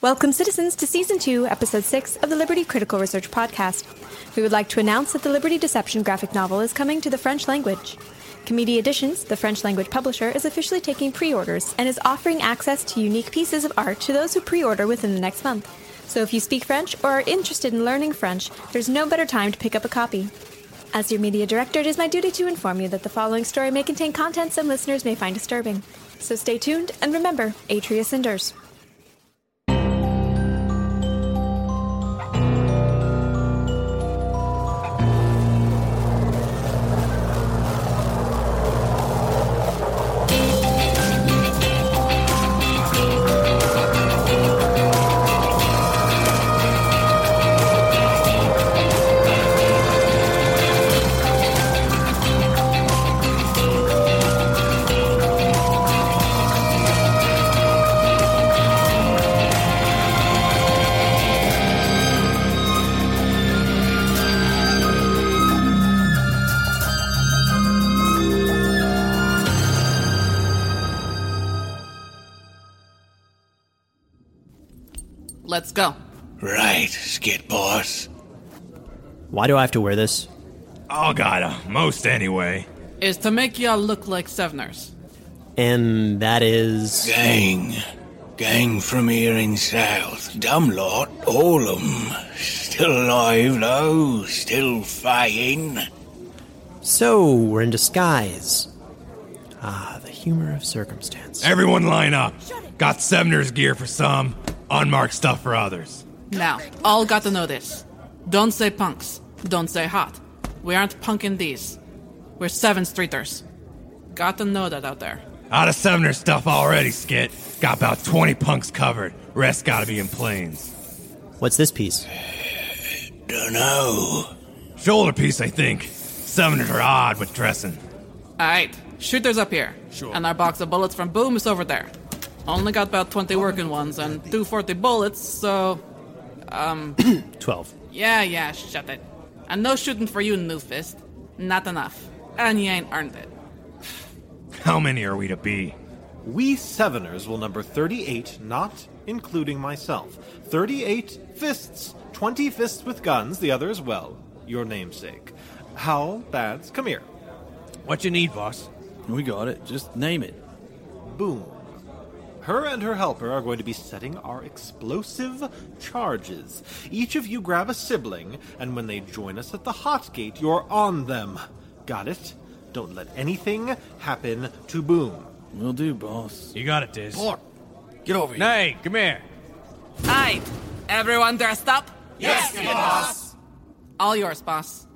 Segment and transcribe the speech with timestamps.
[0.00, 3.84] Welcome, citizens, to Season 2, Episode 6 of the Liberty Critical Research Podcast.
[4.36, 7.18] We would like to announce that the Liberty Deception graphic novel is coming to the
[7.18, 7.98] French language.
[8.46, 12.84] Comedy Editions, the French language publisher, is officially taking pre orders and is offering access
[12.84, 15.68] to unique pieces of art to those who pre order within the next month.
[16.08, 19.50] So if you speak French or are interested in learning French, there's no better time
[19.50, 20.28] to pick up a copy.
[20.94, 23.72] As your media director, it is my duty to inform you that the following story
[23.72, 25.82] may contain content some listeners may find disturbing.
[26.20, 28.54] So stay tuned and remember, Atreus endures.
[79.38, 80.26] Why do I have to wear this?
[80.90, 82.66] Oh god, uh, most anyway.
[83.00, 84.90] Is to make y'all look like Seveners.
[85.56, 87.06] And that is.
[87.06, 87.76] Gang.
[88.36, 90.40] Gang from here in south.
[90.40, 92.16] Dumb lot, all of 'em.
[92.34, 94.24] Still alive, though.
[94.24, 95.78] Still fighting.
[96.80, 98.66] So, we're in disguise.
[99.62, 101.44] Ah, the humor of circumstance.
[101.44, 102.34] Everyone line up.
[102.76, 104.34] Got Sevener's gear for some,
[104.68, 106.04] unmarked stuff for others.
[106.32, 107.84] Now, all got to know this.
[108.28, 109.20] Don't say punks.
[109.44, 110.18] Don't say hot.
[110.62, 111.78] We aren't punking these.
[112.38, 113.42] We're Seven Streeters.
[114.14, 115.22] Got to know that out there.
[115.50, 117.30] Out of Sevener's stuff already, Skit.
[117.60, 119.14] Got about 20 punks covered.
[119.34, 120.74] Rest gotta be in planes.
[121.38, 122.06] What's this piece?
[123.26, 124.36] Dunno.
[124.76, 125.84] Shoulder piece, I think.
[125.84, 127.76] Seveners are odd with dressing.
[128.40, 129.74] Alright, shooters up here.
[129.90, 130.14] Sure.
[130.14, 131.90] And our box of bullets from Boom is over there.
[132.46, 135.80] Only got about 20 working ones and 240 bullets, so.
[136.48, 136.94] Um.
[137.40, 137.74] 12.
[137.92, 139.00] Yeah, yeah, shut it.
[139.48, 140.98] And no shooting for you, New Fist.
[141.38, 142.08] Not enough.
[142.36, 143.28] And you ain't earned it.
[144.62, 145.74] How many are we to be?
[146.26, 150.14] We Seveners will number 38, not including myself.
[150.44, 151.94] 38 fists.
[152.12, 154.16] 20 fists with guns, the others, well,
[154.46, 155.32] your namesake.
[155.76, 157.02] Howell, Badz, come here.
[157.86, 158.68] What you need, boss?
[159.08, 159.64] We got it.
[159.64, 160.34] Just name it.
[161.16, 161.46] Boom.
[162.48, 166.62] Her and her helper are going to be setting our explosive charges.
[166.90, 170.40] Each of you grab a sibling, and when they join us at the hot gate,
[170.40, 171.38] you're on them.
[171.84, 172.32] Got it?
[172.72, 175.26] Don't let anything happen to Boom.
[175.52, 176.54] Will do, boss.
[176.54, 177.16] You got it, Diz.
[178.06, 178.42] Get over here.
[178.42, 179.20] Hey, come here.
[180.04, 180.42] Alright,
[180.88, 181.90] everyone dressed up?
[182.18, 183.36] Yes, boss.
[184.00, 184.86] All yours, boss.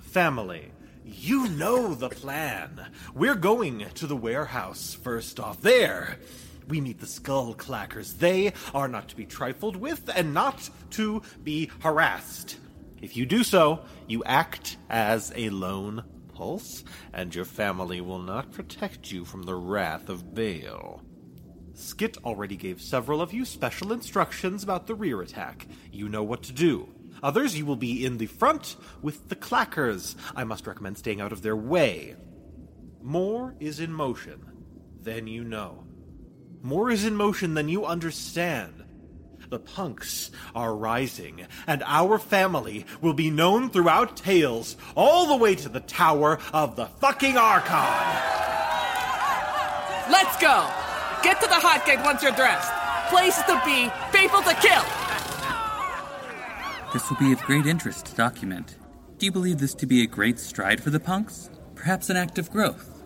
[0.00, 0.72] Family,
[1.08, 2.86] you know the plan.
[3.14, 5.62] We're going to the warehouse first off.
[5.62, 6.18] There,
[6.68, 8.18] we meet the skull clackers.
[8.18, 12.58] They are not to be trifled with and not to be harassed.
[13.00, 16.04] If you do so, you act as a lone
[16.34, 21.02] pulse, and your family will not protect you from the wrath of Baal.
[21.72, 25.66] Skit already gave several of you special instructions about the rear attack.
[25.90, 26.92] You know what to do.
[27.22, 30.14] Others, you will be in the front with the clackers.
[30.36, 32.16] I must recommend staying out of their way.
[33.02, 34.44] More is in motion
[35.00, 35.84] than you know.
[36.62, 38.84] More is in motion than you understand.
[39.50, 45.54] The punks are rising, and our family will be known throughout tales all the way
[45.54, 48.34] to the tower of the fucking Archon.
[50.10, 50.68] Let's go!
[51.22, 52.70] Get to the hot gate once you're dressed.
[53.08, 55.07] Places to be, people to kill!
[56.92, 58.76] This will be of great interest to document.
[59.18, 61.50] Do you believe this to be a great stride for the punks?
[61.74, 62.98] Perhaps an act of growth?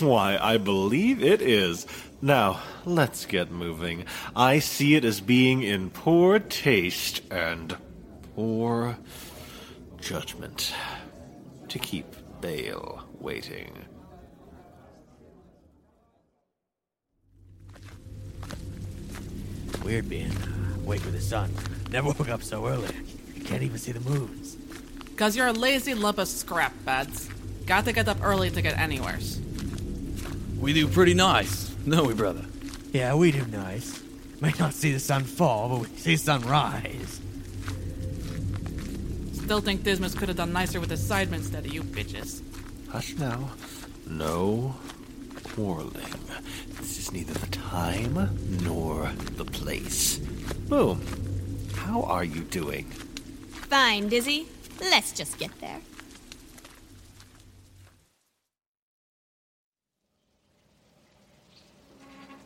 [0.00, 1.86] Why, I believe it is.
[2.22, 4.04] Now, let's get moving.
[4.34, 7.76] I see it as being in poor taste and
[8.34, 8.96] poor
[10.00, 10.72] judgment
[11.68, 12.06] to keep
[12.40, 13.84] Baal waiting.
[19.84, 20.32] Weird being
[20.84, 21.52] awake with the sun.
[21.90, 22.88] Never woke up so early.
[23.46, 24.56] You can't even see the moons.
[25.16, 27.30] Cause you're a lazy lump of scrap, Badz.
[27.64, 29.40] Got to get up early to get anywheres.
[30.58, 32.44] We do pretty nice, don't we, brother?
[32.90, 34.02] Yeah, we do nice.
[34.40, 37.20] May not see the sun fall, but we see the sun rise.
[39.34, 42.42] Still think Dismas could have done nicer with his sidemen instead of you bitches.
[42.88, 43.50] Hush now.
[44.08, 44.74] No
[45.44, 45.92] quarreling.
[46.80, 50.18] This is neither the time nor the place.
[50.68, 51.00] Boom.
[51.76, 52.90] How are you doing?
[53.68, 54.46] Fine, Dizzy.
[54.80, 55.80] Let's just get there.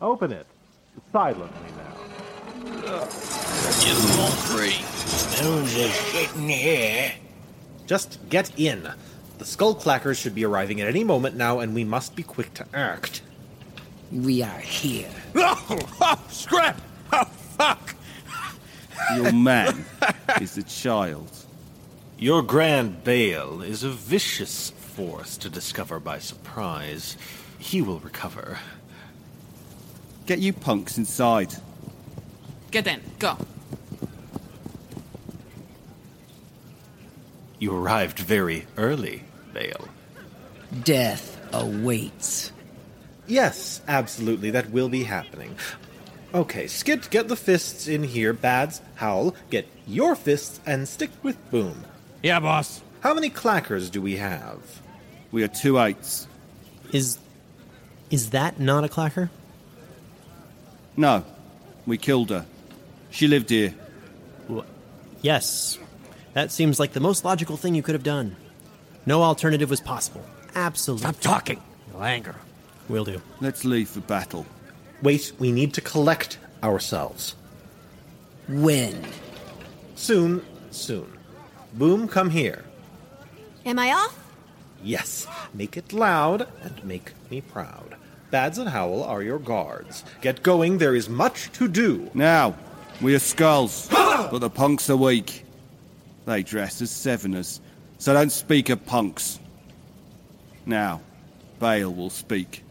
[0.01, 0.47] Open it.
[1.11, 1.47] Silently
[1.77, 3.05] now.
[4.47, 4.71] free.
[4.71, 7.13] Smells of shit in here.
[7.85, 8.89] Just get in.
[9.37, 12.53] The skull clackers should be arriving at any moment now, and we must be quick
[12.55, 13.21] to act.
[14.11, 15.09] We are here.
[15.35, 16.81] Oh, oh, scrap!
[17.13, 17.95] Oh, fuck!
[19.15, 19.85] Your man
[20.39, 21.29] is a child.
[22.17, 27.17] Your Grand Baal is a vicious force to discover by surprise.
[27.57, 28.59] He will recover.
[30.25, 31.55] Get you punks inside.
[32.71, 33.01] Get in.
[33.19, 33.37] Go.
[37.59, 39.23] You arrived very early,
[39.53, 39.87] Baal.
[40.83, 42.51] Death awaits.
[43.27, 45.55] Yes, absolutely, that will be happening.
[46.33, 48.33] Okay, Skit, get the fists in here.
[48.33, 51.83] Badz, Howell, get your fists and stick with Boom.
[52.23, 52.81] Yeah, boss.
[53.01, 54.59] How many clackers do we have?
[55.31, 56.27] We are two eights.
[56.93, 57.17] Is
[58.09, 59.29] is that not a clacker?
[60.95, 61.25] No,
[61.85, 62.45] we killed her.
[63.09, 63.73] She lived here.
[65.21, 65.79] Yes.
[66.33, 68.35] That seems like the most logical thing you could have done.
[69.05, 70.23] No alternative was possible.
[70.55, 71.03] Absolutely.
[71.03, 71.61] Stop talking.
[71.91, 72.35] You'll anger.
[72.89, 73.21] Will do.
[73.39, 74.45] Let's leave for battle.
[75.01, 77.35] Wait, we need to collect ourselves.
[78.47, 79.03] When?
[79.95, 81.11] Soon, soon.
[81.73, 82.63] Boom, come here.
[83.65, 84.17] Am I off?
[84.83, 87.95] Yes, make it loud and make me proud.
[88.31, 90.03] Badz and Howell are your guards.
[90.21, 92.09] Get going, there is much to do.
[92.13, 92.55] Now,
[93.01, 95.45] we are skulls, but the punks are weak.
[96.25, 97.59] They dress as Seveners,
[97.97, 99.39] so don't speak of punks.
[100.65, 101.01] Now,
[101.59, 102.63] Baal will speak.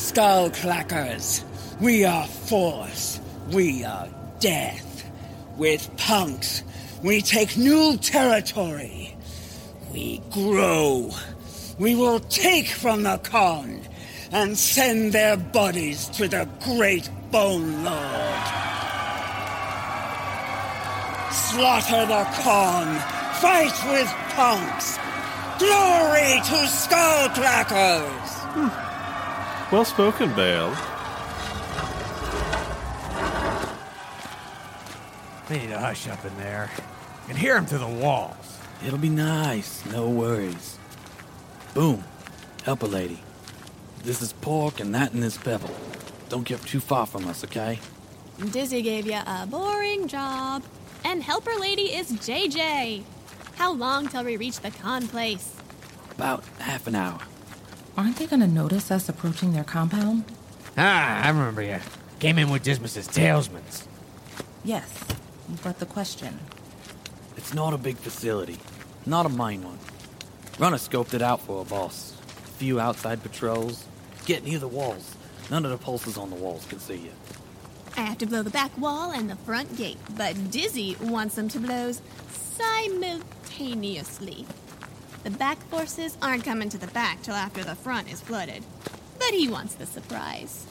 [0.00, 1.44] Skull clackers.
[1.78, 3.20] We are force.
[3.50, 4.08] We are
[4.40, 5.08] death.
[5.56, 6.64] With punks,
[7.02, 9.14] we take new territory.
[9.92, 11.10] We grow.
[11.78, 13.82] We will take from the Khan
[14.32, 18.46] and send their bodies to the great Bone Lord.
[21.30, 22.98] Slaughter the Khan.
[23.38, 24.98] Fight with punks.
[25.58, 28.30] Glory to Skull clackers.
[28.54, 28.89] Hmm.
[29.72, 30.74] Well spoken, Baal.
[35.48, 36.70] They need to hush up in there.
[37.24, 38.58] I can hear him through the walls.
[38.84, 40.76] It'll be nice, no worries.
[41.72, 42.02] Boom.
[42.64, 43.20] Help a lady.
[44.02, 45.70] This is pork and that in this pebble.
[46.28, 47.78] Don't get too far from us, okay?
[48.50, 50.64] Dizzy gave you a boring job.
[51.04, 53.04] And helper lady is JJ.
[53.54, 55.54] How long till we reach the con place?
[56.12, 57.20] About half an hour.
[57.96, 60.24] Aren't they gonna notice us approaching their compound?
[60.76, 61.78] Ah, I remember you.
[62.18, 63.86] Came in with Dismas's talesmans.
[64.64, 65.04] Yes,
[65.62, 66.38] but the question.
[67.36, 68.58] It's not a big facility.
[69.06, 69.78] Not a mine one.
[70.58, 72.14] Runner scoped it out for a boss.
[72.44, 73.84] A few outside patrols.
[74.26, 75.14] Get near the walls.
[75.50, 77.12] None of the pulses on the walls can see you.
[77.96, 81.48] I have to blow the back wall and the front gate, but Dizzy wants them
[81.48, 81.92] to blow
[82.56, 84.46] simultaneously.
[85.22, 88.64] The back forces aren't coming to the back till after the front is flooded.
[89.18, 90.66] But he wants the surprise.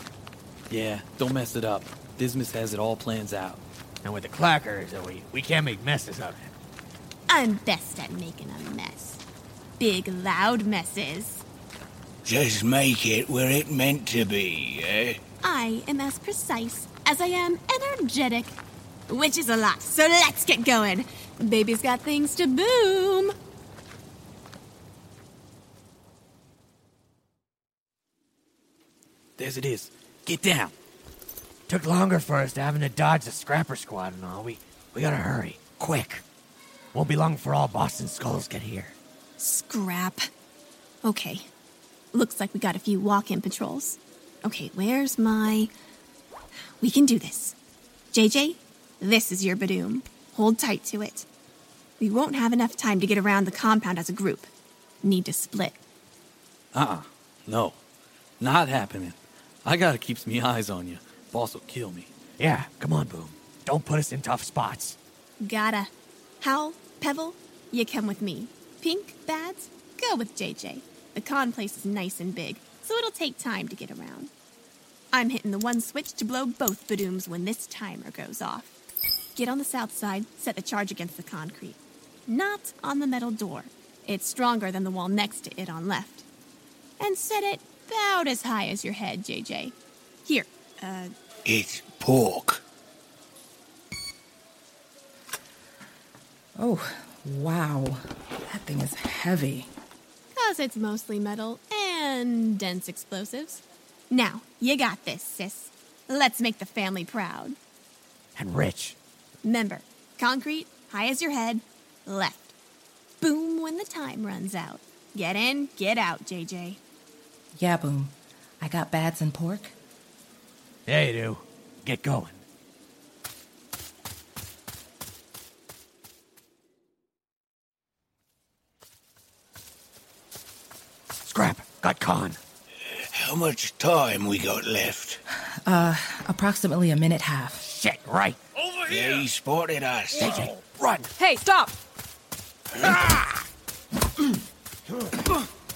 [0.72, 1.84] Yeah, don't mess it up.
[2.18, 3.58] Dismas has it all plans out.
[4.03, 6.50] And with the clackers, we, we can't make messes of it.
[7.29, 9.18] I'm best at making a mess.
[9.77, 11.44] Big, loud messes.
[12.24, 15.13] Just make it where it meant to be, eh?
[15.44, 18.46] I am as precise as I am energetic.
[19.10, 21.06] Which is a lot, so let's get going.
[21.48, 23.32] Baby's got things to boom.
[29.50, 29.89] There's it is.
[30.25, 30.70] Get down.
[31.70, 34.44] Took longer for us to having to dodge the scrapper squad and all.
[34.44, 34.60] We,
[34.94, 35.58] we gotta hurry.
[35.79, 36.22] Quick.
[36.94, 38.86] Won't be long for all Boston skulls get here.
[39.38, 40.22] Scrap.
[41.03, 41.41] Okay.
[42.13, 43.98] Looks like we got a few walk in patrols.
[44.46, 45.68] Okay, where's my.
[46.79, 47.56] We can do this.
[48.13, 48.53] JJ,
[49.00, 50.03] this is your Badoom.
[50.36, 51.25] Hold tight to it.
[52.00, 54.46] We won't have enough time to get around the compound as a group.
[55.01, 55.74] Need to split.
[56.75, 57.01] Uh uh
[57.48, 57.74] No.
[58.39, 59.13] Not happening.
[59.66, 60.98] I gotta keep me eyes on you.
[61.32, 62.08] Boss will kill me.
[62.38, 63.30] Yeah, come on, Boom.
[63.66, 64.98] Don't put us in tough spots.
[65.46, 65.88] Gotta.
[66.42, 67.34] Howell, Pebble,
[67.72, 68.48] you come with me.
[68.82, 69.68] Pink, Badz,
[70.01, 70.80] go with JJ.
[71.13, 74.30] The con place is nice and big, so it'll take time to get around.
[75.12, 78.66] I'm hitting the one switch to blow both badooms when this timer goes off.
[79.36, 81.75] Get on the south side, set the charge against the concrete.
[82.28, 83.66] Not on the metal door.
[84.08, 86.24] It's stronger than the wall next to it on left.
[87.00, 89.72] And set it about as high as your head, JJ.
[90.25, 90.46] Here,
[90.81, 91.08] uh,
[91.46, 92.62] It's pork.
[96.58, 96.81] Oh,
[97.25, 97.84] wow.
[98.51, 99.65] That thing is heavy.
[100.36, 103.62] cause it's mostly metal and dense explosives.
[104.10, 105.69] Now, you got this, sis.
[106.08, 107.53] Let's make the family proud.
[108.38, 108.96] And rich.
[109.43, 109.79] Remember,
[110.17, 111.60] concrete, high as your head,
[112.05, 112.38] left.
[113.22, 114.79] Boom when the time runs out.
[115.15, 116.75] Get in, get out, JJ.
[117.60, 118.10] Yeah, Boom.
[118.62, 119.60] I got Badz and pork.
[120.88, 121.38] Yeah, you do.
[121.86, 122.28] Get going.
[131.12, 132.32] Scrap, got con.
[133.12, 135.20] How much time we got left?
[135.68, 135.94] Uh,
[136.28, 137.62] approximately a minute half.
[137.62, 138.36] Shit, right.
[138.58, 139.12] Over here!
[139.12, 140.18] Yeah, He spotted us.
[140.20, 141.00] JJ, run.
[141.20, 141.70] Hey, stop!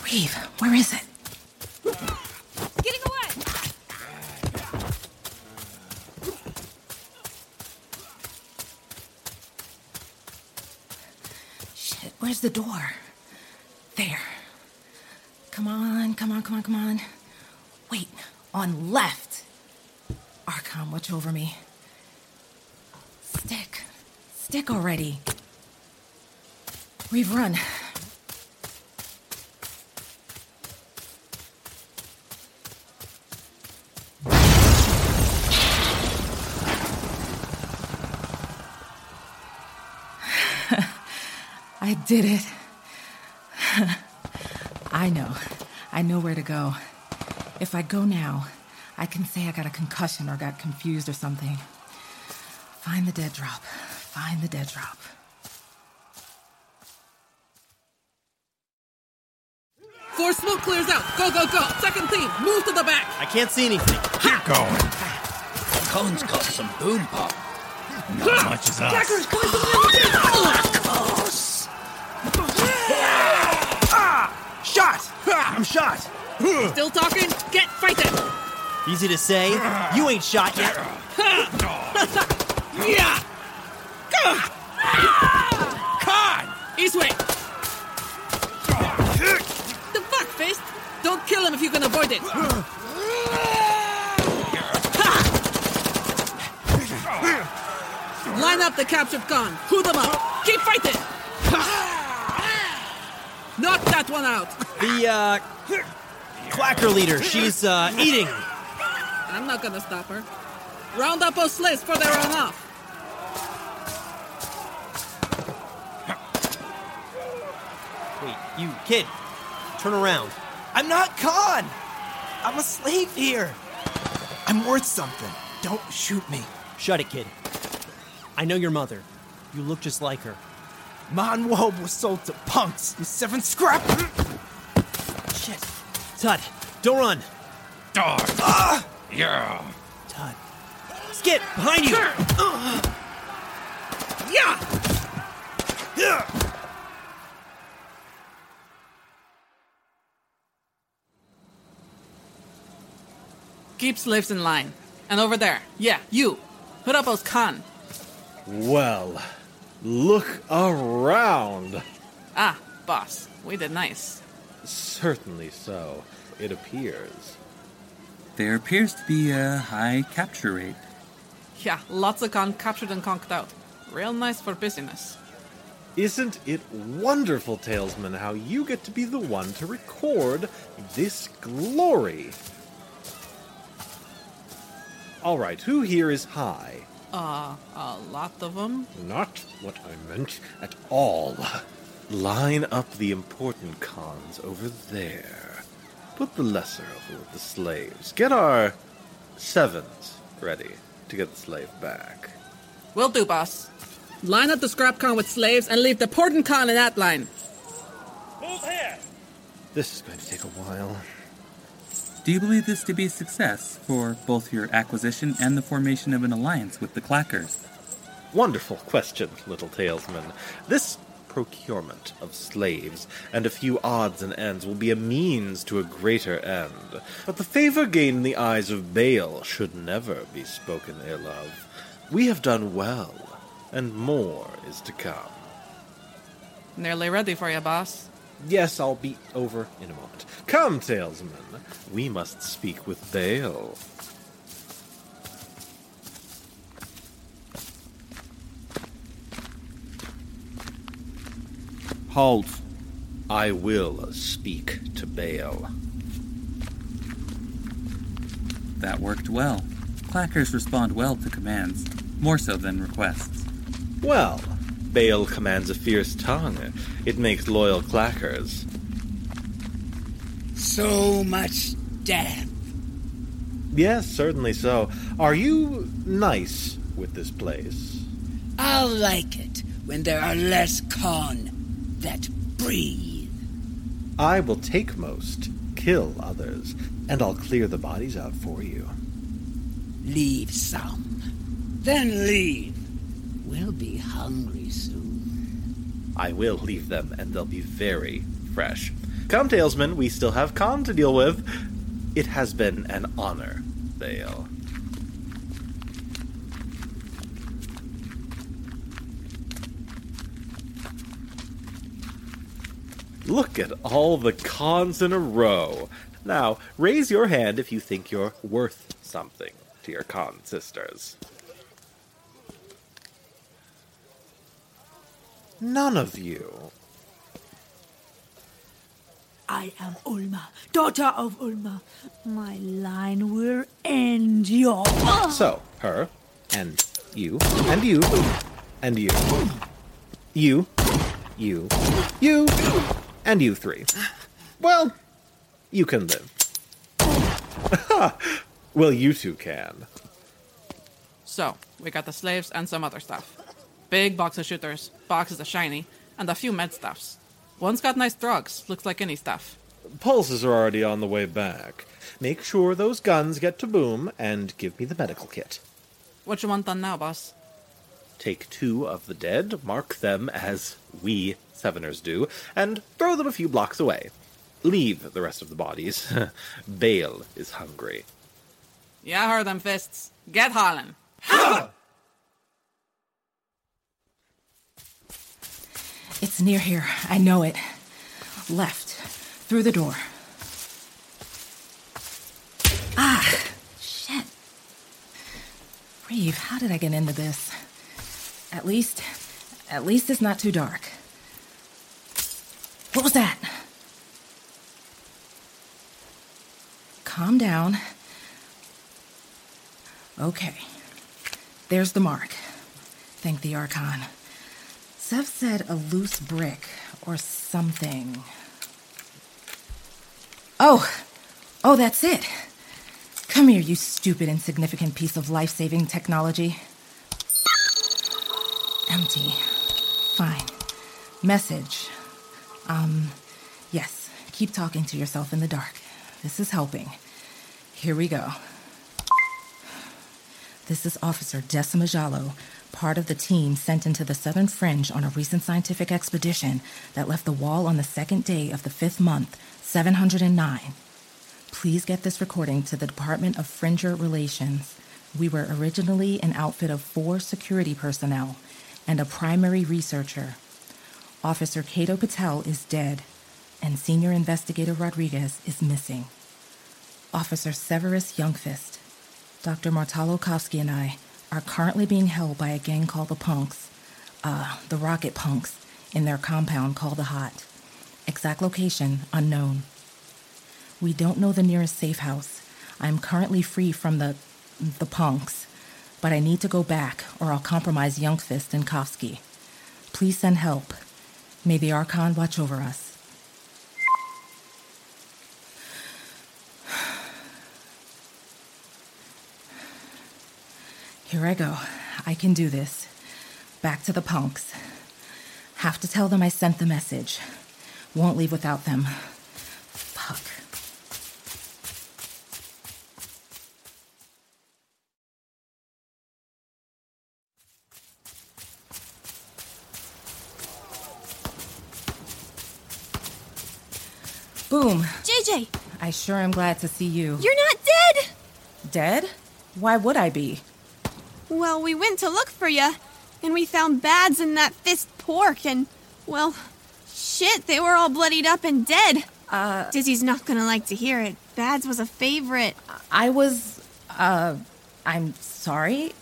[0.03, 1.03] Reeve, where is it?
[2.81, 3.43] Getting away!
[11.75, 12.91] Shit, where's the door?
[13.95, 14.19] There.
[15.51, 16.99] Come on, come on, come on, come on.
[17.89, 18.09] Wait,
[18.53, 19.45] on left.
[20.45, 21.55] Archon, watch over me.
[23.21, 23.83] Stick.
[24.35, 25.19] Stick already.
[27.13, 27.55] We've run.
[41.83, 42.47] I did it.
[44.93, 45.33] I know.
[45.91, 46.75] I know where to go.
[47.59, 48.47] If I go now,
[48.97, 51.57] I can say I got a concussion or got confused or something.
[52.79, 53.61] Find the dead drop.
[53.61, 54.97] Find the dead drop.
[60.11, 61.03] Four smoke clears out.
[61.17, 61.67] Go, go, go.
[61.81, 63.13] Second team, move to the back.
[63.19, 63.99] I can't see anything.
[64.21, 64.79] Keep going.
[65.91, 67.33] Con's got some boom pop.
[68.19, 68.93] Not much as us.
[68.93, 69.73] Clackers coming from the
[74.73, 75.11] Shot!
[75.27, 75.99] I'm shot!
[76.71, 77.29] Still talking?
[77.51, 78.11] Get fighting.
[78.91, 79.51] Easy to say.
[79.95, 80.75] You ain't shot yet.
[82.87, 83.19] Yeah.
[86.01, 86.47] Con!
[86.79, 87.09] East way.
[89.93, 90.61] The fuck, Fist?
[91.03, 92.23] Don't kill him if you can avoid it.
[98.41, 99.55] Line up the captured con.
[99.67, 100.43] Pull them up.
[100.45, 100.99] Keep fighting.
[103.59, 104.49] Knock that one out.
[104.83, 105.39] The, uh.
[106.49, 108.27] Clacker leader, she's, uh, eating.
[109.29, 110.21] I'm not gonna stop her.
[110.99, 112.59] Round up those slaves before they run off.
[118.23, 119.05] Wait, you kid.
[119.79, 120.29] Turn around.
[120.73, 121.65] I'm not Khan!
[122.43, 123.53] I'm a slave here!
[124.47, 125.31] I'm worth something.
[125.61, 126.41] Don't shoot me.
[126.77, 127.25] Shut it, kid.
[128.35, 129.01] I know your mother.
[129.53, 130.35] You look just like her.
[131.13, 133.81] Mon Wobe was sold to punks, you seven scrap!
[136.23, 136.39] Shit.
[136.39, 136.49] Tut,
[136.81, 137.19] don't run.
[137.91, 138.21] Dog.
[138.39, 138.85] Ah!
[139.11, 139.61] Yeah.
[140.07, 140.33] Tut.
[141.11, 141.97] Skit, behind you!
[144.31, 146.25] Yeah.
[153.77, 154.71] Keep slaves in line.
[155.09, 156.37] And over there, yeah, you.
[156.85, 157.63] Put up those con.
[158.47, 159.21] Well,
[159.83, 161.81] look around.
[162.37, 164.22] Ah, boss, we did nice.
[164.63, 166.03] Certainly so,
[166.39, 167.37] it appears.
[168.35, 170.75] There appears to be a high capture rate.
[171.59, 173.49] Yeah, lots of con captured and conked out.
[173.91, 175.17] Real nice for business.
[175.95, 180.49] Isn't it wonderful, Talesman, how you get to be the one to record
[180.95, 182.31] this glory?
[185.21, 186.79] All right, who here is high?
[187.13, 188.87] Uh, a lot of them.
[189.03, 191.37] Not what I meant at all.
[192.09, 195.63] Line up the important cons over there.
[196.15, 198.11] Put the lesser over with the slaves.
[198.11, 198.73] Get our
[199.37, 200.71] sevens ready
[201.09, 202.29] to get the slave back.
[202.95, 203.69] Will do, boss.
[204.21, 207.27] Line up the scrap con with slaves and leave the portent con in that line.
[208.41, 208.97] Move here!
[209.73, 210.97] This is going to take a while.
[212.23, 216.13] Do you believe this to be a success for both your acquisition and the formation
[216.13, 217.65] of an alliance with the Clackers?
[218.33, 220.31] Wonderful question, little talesman.
[220.67, 220.97] This
[221.33, 225.83] procurement of slaves and a few odds and ends will be a means to a
[225.83, 227.01] greater end.
[227.25, 231.67] But the favor gained in the eyes of Baal should never be spoken ill of.
[232.11, 233.15] We have done well,
[233.71, 235.33] and more is to come.
[236.77, 238.07] Nearly ready for you, boss.
[238.47, 240.25] Yes, I'll be over in a moment.
[240.45, 241.31] Come, talesman.
[241.91, 243.75] We must speak with Baal.
[252.13, 252.45] Halt.
[253.27, 255.67] I will speak to Baal.
[258.77, 259.61] That worked well.
[260.11, 261.85] Clackers respond well to commands,
[262.19, 263.43] more so than requests.
[264.03, 264.39] Well,
[264.93, 266.73] Baal commands a fierce tongue.
[267.03, 268.63] It makes loyal clackers.
[270.55, 272.47] So much death.
[273.73, 274.91] Yes, certainly so.
[275.19, 278.05] Are you nice with this place?
[278.59, 281.52] I'll like it when there are less con
[282.03, 283.29] that breathe.
[284.19, 286.75] I will take most, kill others,
[287.09, 288.87] and I'll clear the bodies out for you.
[290.05, 291.21] Leave some.
[291.79, 292.75] Then leave.
[293.45, 296.13] We'll be hungry soon.
[296.15, 298.93] I will leave them, and they'll be very fresh.
[299.29, 301.47] Come, talesman, we still have con to deal with.
[302.15, 303.63] It has been an honor,
[303.97, 304.47] Baal.
[313.25, 315.89] Look at all the cons in a row.
[316.25, 319.51] Now, raise your hand if you think you're worth something
[319.83, 321.15] to your con sisters.
[325.61, 326.71] None of you.
[329.47, 331.81] I am Ulma, daughter of Ulma.
[332.25, 334.85] My line will end your.
[335.29, 336.09] So, her,
[336.53, 337.37] and you,
[337.67, 338.01] and you,
[338.81, 339.11] and you,
[340.33, 340.65] you,
[341.37, 341.67] you,
[342.19, 342.47] you,
[343.25, 343.85] and you three.
[344.59, 344.93] Well,
[345.71, 346.31] you can live.
[348.73, 349.87] well, you two can.
[351.25, 353.37] So, we got the slaves and some other stuff.
[353.89, 355.85] Big box of shooters, boxes of shiny,
[356.17, 357.17] and a few med stuffs.
[357.59, 359.57] One's got nice drugs, looks like any stuff.
[359.99, 361.85] Pulses are already on the way back.
[362.19, 365.59] Make sure those guns get to boom, and give me the medical kit.
[366.25, 367.33] What you want done now, boss?
[368.19, 373.31] Take two of the dead, mark them as we Seveners do, and throw them a
[373.31, 374.09] few blocks away.
[374.63, 376.11] Leave the rest of the bodies.
[376.67, 378.05] Baal is hungry.
[379.03, 380.11] Yeah, heard them fists.
[380.31, 380.95] Get hauling.
[386.23, 386.85] It's near here.
[387.09, 387.57] I know it.
[388.49, 388.87] Left.
[389.49, 389.93] Through the door.
[392.97, 393.27] Ah!
[393.81, 394.23] Shit.
[396.09, 397.52] Reeve, how did I get into this?
[398.53, 399.01] At least.
[399.69, 400.81] At least it's not too dark.
[402.93, 403.37] What was that?
[407.03, 407.77] Calm down.
[410.19, 410.55] Okay.
[411.69, 412.29] There's the mark.
[413.23, 414.01] Thank the Archon.
[414.97, 416.67] Sev said a loose brick
[417.05, 418.23] or something.
[420.59, 420.87] Oh!
[421.63, 422.27] Oh, that's it!
[423.27, 426.57] Come here, you stupid, insignificant piece of life saving technology.
[428.93, 429.33] Empty.
[430.17, 430.45] Fine.
[431.23, 431.89] Message.
[432.67, 433.07] Um,
[433.71, 434.11] yes.
[434.33, 435.81] Keep talking to yourself in the dark.
[436.21, 436.91] This is helping.
[437.73, 438.33] Here we go.
[440.67, 442.33] This is Officer Decima Jalloh,
[442.71, 446.61] part of the team sent into the Southern Fringe on a recent scientific expedition
[446.93, 450.59] that left the wall on the second day of the fifth month, 709.
[451.51, 454.77] Please get this recording to the Department of Fringer Relations.
[455.17, 458.35] We were originally an outfit of four security personnel
[458.87, 460.35] and a primary researcher.
[461.23, 463.01] Officer Cato Patel is dead,
[463.61, 466.05] and Senior Investigator Rodriguez is missing.
[467.13, 468.79] Officer Severous Youngfist,
[469.41, 469.71] Dr.
[469.71, 470.97] Martollow Kovski, and I
[471.31, 473.69] are currently being held by a gang called the Punks,
[474.23, 475.57] uh, the Rocket Punks,
[475.93, 477.45] in their compound called the Hot.
[478.07, 479.63] Exact location unknown.
[480.81, 482.41] We don't know the nearest safe house.
[482.79, 484.15] I am currently free from the
[484.79, 485.45] the punks,
[486.03, 489.19] but I need to go back or I'll compromise Youngfist and Kovski.
[489.93, 490.73] Please send help.
[491.45, 492.97] May the Archon watch over us.
[501.05, 501.55] Here I go.
[502.05, 502.85] I can do this.
[503.61, 504.53] Back to the punks.
[505.59, 507.19] Have to tell them I sent the message.
[507.95, 508.87] Won't leave without them.
[509.71, 510.19] Fuck.
[524.53, 524.83] Boom.
[525.01, 525.47] JJ,
[525.81, 527.17] I sure am glad to see you.
[527.19, 528.05] you're not dead!
[528.69, 529.09] dead?
[529.55, 530.41] Why would I be?
[531.27, 532.75] Well, we went to look for you,
[533.23, 535.65] and we found Badz in that fist pork, and,
[536.05, 536.35] well,
[536.85, 539.05] Shit, they were all bloodied up and dead.
[539.27, 541.15] Uh, Dizzy's not gonna like to hear it.
[541.35, 542.55] Badz was a favorite.
[542.91, 544.35] I was, uh,
[544.85, 545.93] I'm sorry.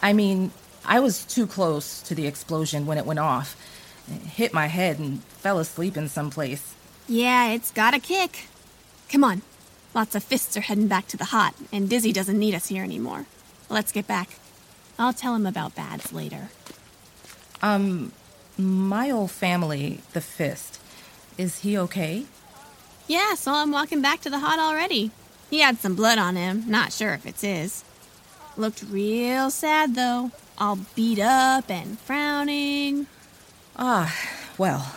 [0.00, 3.54] I mean, I was too close to the explosion when it went off.
[4.10, 6.74] It hit my head and fell asleep in some place.
[7.08, 8.48] Yeah, it's got a kick.
[9.10, 9.40] Come on.
[9.94, 12.84] Lots of fists are heading back to the hot, and Dizzy doesn't need us here
[12.84, 13.24] anymore.
[13.70, 14.28] Let's get back.
[14.98, 16.50] I'll tell him about Badz later.
[17.62, 18.12] Um,
[18.58, 20.80] my old family, the Fist,
[21.38, 22.26] is he okay?
[23.06, 25.10] Yeah, saw him walking back to the hot already.
[25.48, 27.84] He had some blood on him, not sure if it's his.
[28.58, 30.30] Looked real sad, though.
[30.58, 33.06] All beat up and frowning.
[33.76, 34.14] Ah,
[34.58, 34.94] well,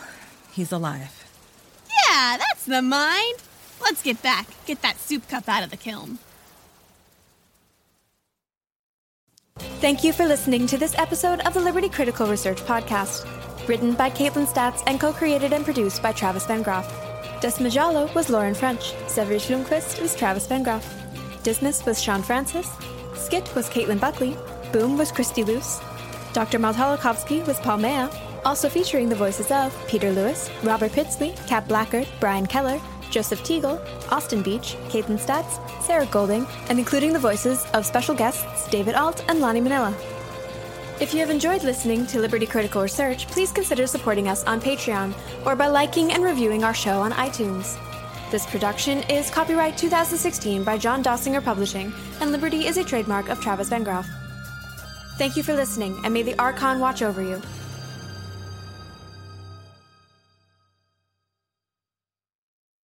[0.51, 1.20] he's alive.
[2.11, 3.35] Yeah, that's the mind.
[3.81, 4.45] Let's get back.
[4.65, 6.19] Get that soup cup out of the kiln.
[9.79, 13.25] Thank you for listening to this episode of the Liberty Critical Research Podcast.
[13.65, 16.85] Written by Kaitlin Statz and co created and produced by Travis Vengroff.
[17.39, 18.93] Desmajalo was Lauren French.
[19.07, 20.85] Severous Lundquist was Travis Van Groff.
[21.43, 22.69] Dismas was Sean Francis.
[23.15, 24.35] Skit was Caitlin Buckley.
[24.73, 25.79] Boom was Christy Luse.
[26.33, 26.59] Dr.
[26.59, 28.30] Martollow Kovski was Paul Mella.
[28.43, 33.79] Also featuring the voices of Peter Lewis, Robert Pittsley, Cap Blackard, Bryan Keller, Joseph Teagle,
[34.11, 39.23] Austin Beach, Kaitlin Statz, Sarah Golding, and including the voices of special guests David Ault
[39.27, 39.93] and Lani Minella.
[40.99, 45.13] If you have enjoyed listening to Liberty Critical Research, please consider supporting us on Patreon
[45.45, 47.77] or by liking and reviewing our show on iTunes.
[48.31, 53.41] This production is copyright 2016 by John Dossinger Publishing, and Liberty is a trademark of
[53.41, 54.07] Travis Vengroff.
[55.17, 57.41] Thank you for listening, and may the Archon watch over you.